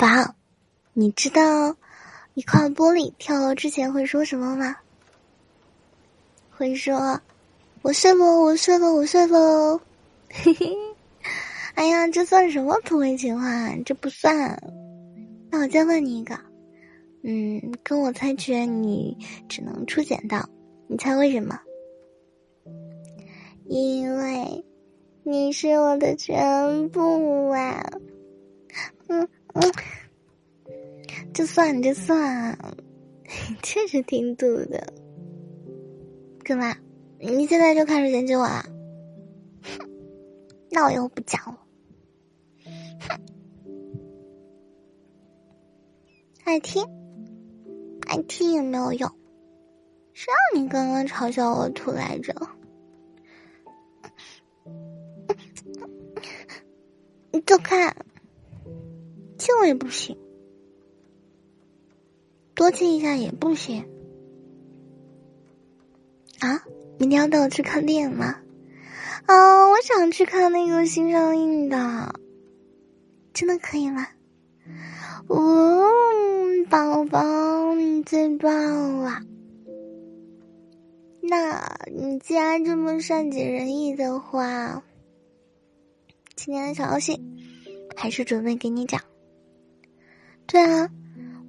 [0.00, 0.34] 宝，
[0.94, 1.76] 你知道
[2.32, 4.74] 一块玻璃跳楼之前会说什么吗？
[6.50, 7.20] 会说
[7.82, 9.78] ：“我睡了，我睡了，我睡了。
[10.32, 10.74] ”嘿嘿，
[11.74, 13.76] 哎呀，这算什么土味情话？
[13.84, 14.58] 这不算。
[15.50, 16.40] 那我再问你一个，
[17.22, 19.18] 嗯，跟我猜拳，你
[19.50, 20.48] 只能出剪刀，
[20.86, 21.60] 你猜为什么？
[23.66, 24.64] 因为
[25.24, 27.84] 你是我的全部啊！
[29.08, 29.28] 嗯
[31.40, 32.58] 就，算这算，
[33.64, 34.92] 确实挺堵的。
[36.44, 36.76] 干嘛？
[37.18, 38.62] 你现在就开始研究我了？
[39.62, 39.88] 哼，
[40.70, 41.58] 那我以后不讲了。
[43.08, 43.18] 哼，
[46.44, 46.84] 爱听，
[48.06, 49.10] 爱听也没有用。
[50.12, 52.34] 谁让你刚刚嘲笑我土来着？
[57.32, 57.94] 你走开！
[59.38, 60.14] 亲我也不行，
[62.60, 63.88] 多亲一下也不行。
[66.40, 66.62] 啊，
[66.98, 68.36] 明天要带我去看电影吗？
[69.24, 72.20] 啊，我想去看那个新上映的，
[73.32, 74.06] 真的可以吗？
[75.30, 79.22] 嗯，宝宝你最棒了。
[81.22, 84.82] 那你既然这么善解人意的话。
[86.36, 87.22] 今天的小游戏，
[87.96, 89.00] 还是准备给你讲。
[90.46, 90.90] 对啊，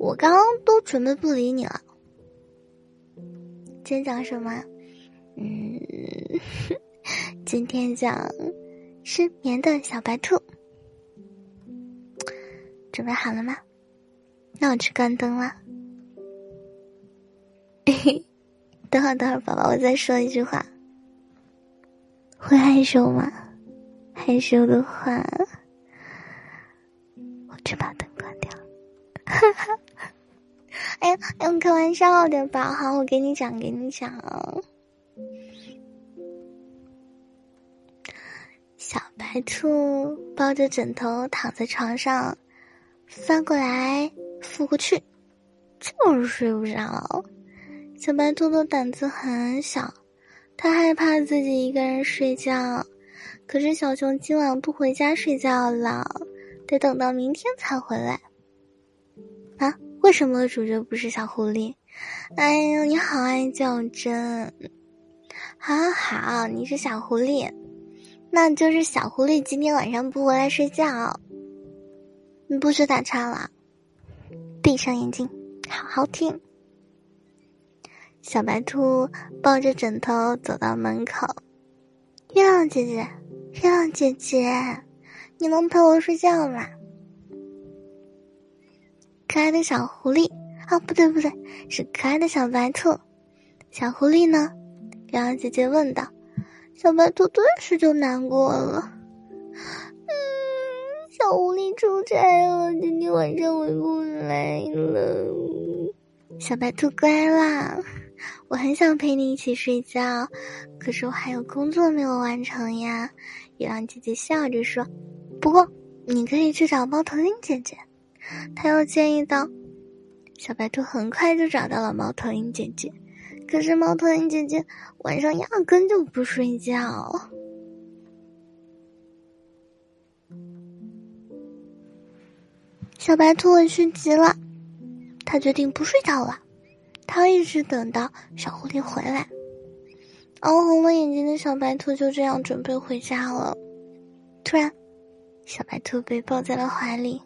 [0.02, 1.80] 我刚刚都准备不理你了。
[3.86, 4.52] 今天讲什么？
[5.38, 5.80] 嗯，
[7.46, 8.28] 今天讲
[9.04, 10.42] 失眠的小白兔。
[12.92, 13.56] 准备好了吗？
[14.60, 15.56] 那我去关灯了。
[18.90, 20.66] 等会儿等会儿，宝宝，我再说一句话。
[22.40, 23.32] 会害羞吗？
[24.16, 25.24] 害羞的话，
[27.48, 28.52] 我去把灯关掉。
[29.28, 29.80] 哈哈，
[31.02, 32.74] 哎呀，哎呀，开玩笑的吧？
[32.74, 34.12] 好，我给你讲，给你讲。
[38.78, 42.38] 小白兔抱着枕头躺在床上，
[43.08, 45.02] 翻过来覆过去，
[45.80, 47.26] 就是睡不着。
[47.98, 49.92] 小白兔的胆子很小，
[50.56, 52.86] 它害怕自己一个人睡觉。
[53.48, 56.06] 可是小熊今晚不回家睡觉了，
[56.68, 58.20] 得等到明天才回来。
[60.02, 61.76] 为什么主角不是小狐狸？
[62.36, 64.52] 哎呀，你好爱较真！
[65.60, 67.54] 好好好，你是小狐狸，
[68.32, 71.20] 那就是小狐狸今天晚上不回来睡觉。
[72.48, 73.52] 你不许打岔了，
[74.64, 75.30] 闭上眼睛，
[75.70, 76.42] 好好听。
[78.24, 79.08] 小白兔
[79.44, 81.28] 抱着枕头走到门口，
[82.34, 83.08] 月亮姐姐。
[83.54, 84.84] 月亮姐姐，
[85.38, 86.66] 你能陪我睡觉吗？
[89.32, 90.30] 可爱的小狐狸，
[90.68, 91.32] 啊，不对不对，
[91.70, 92.90] 是可爱的小白兔。
[93.70, 94.52] 小狐狸呢？
[95.08, 96.06] 月亮姐姐问道。
[96.76, 98.92] 小白兔顿时就难过了。
[99.54, 100.12] 嗯，
[101.18, 105.34] 小狐狸出差了，今天晚上回不来了。
[106.38, 107.80] 小白兔乖啦，
[108.50, 110.28] 我很想陪你一起睡觉，
[110.78, 113.10] 可是我还有工作没有完成呀。
[113.60, 114.86] 月亮姐姐笑着说
[115.40, 115.66] ：“不过
[116.06, 117.78] 你可以去找猫头鹰姐姐。”
[118.56, 119.48] 他又建议道
[120.38, 122.92] ：“小白兔很快就找到了猫头鹰姐姐，
[123.48, 124.66] 可是猫头鹰姐姐
[125.00, 127.30] 晚上压根就不睡觉。”
[132.98, 134.36] 小白兔委屈极了，
[135.26, 136.38] 他决定不睡觉了，
[137.08, 139.28] 他一直等到小狐狸回来。
[140.42, 143.56] 熬红了眼睛的小白兔就这样准备回家了。
[144.44, 144.72] 突然，
[145.46, 147.20] 小白兔被抱在了怀里。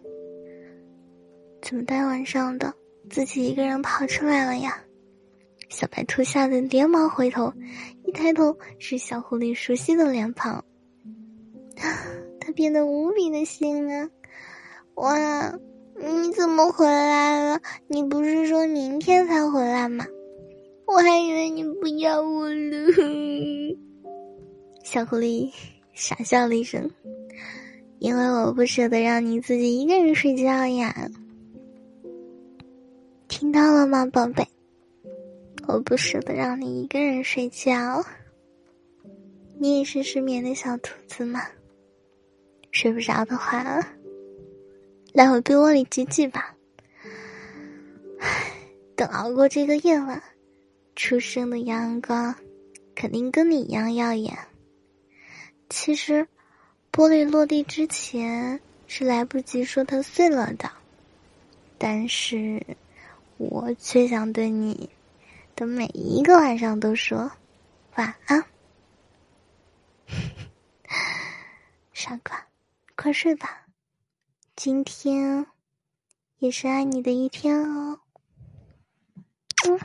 [1.65, 2.71] 怎么大晚上的，
[3.09, 4.83] 自己一个人跑出来了呀？
[5.67, 7.51] 小白兔吓得连忙回头，
[8.03, 10.63] 一抬头是小狐狸熟悉的脸庞。
[12.39, 14.07] 他变得无比的心啊！
[14.93, 15.57] 哇，
[15.99, 17.59] 你怎么回来了？
[17.87, 20.05] 你不是说明天才回来吗？
[20.85, 22.91] 我还以为你不要我了，
[24.83, 25.51] 小狐狸
[25.93, 26.91] 傻笑了一声，
[27.97, 31.09] 因为我不舍得让你自己一个人睡觉呀。
[33.37, 34.47] 听到了吗，宝贝？
[35.67, 38.01] 我不舍得让你一个人睡觉。
[39.59, 41.41] 你也是失眠的小兔子吗？
[42.71, 43.85] 睡不着的话，
[45.11, 46.55] 来我被窝里挤挤吧。
[48.19, 48.53] 唉，
[48.95, 50.23] 等熬过这个夜晚。
[50.95, 52.33] 初升的阳光，
[52.95, 54.33] 肯定跟你一样耀眼。
[55.69, 56.25] 其实，
[56.89, 60.71] 玻璃落地之前是来不及说它碎了的。
[61.77, 62.65] 但是
[63.37, 64.89] 我却想对你
[65.55, 67.31] 的每一个晚上都说
[67.95, 68.45] 晚安，
[71.93, 72.47] 傻瓜，
[72.95, 73.65] 快睡吧，
[74.55, 75.45] 今天
[76.39, 77.99] 也是爱你的一天哦。
[79.67, 79.79] 嗯。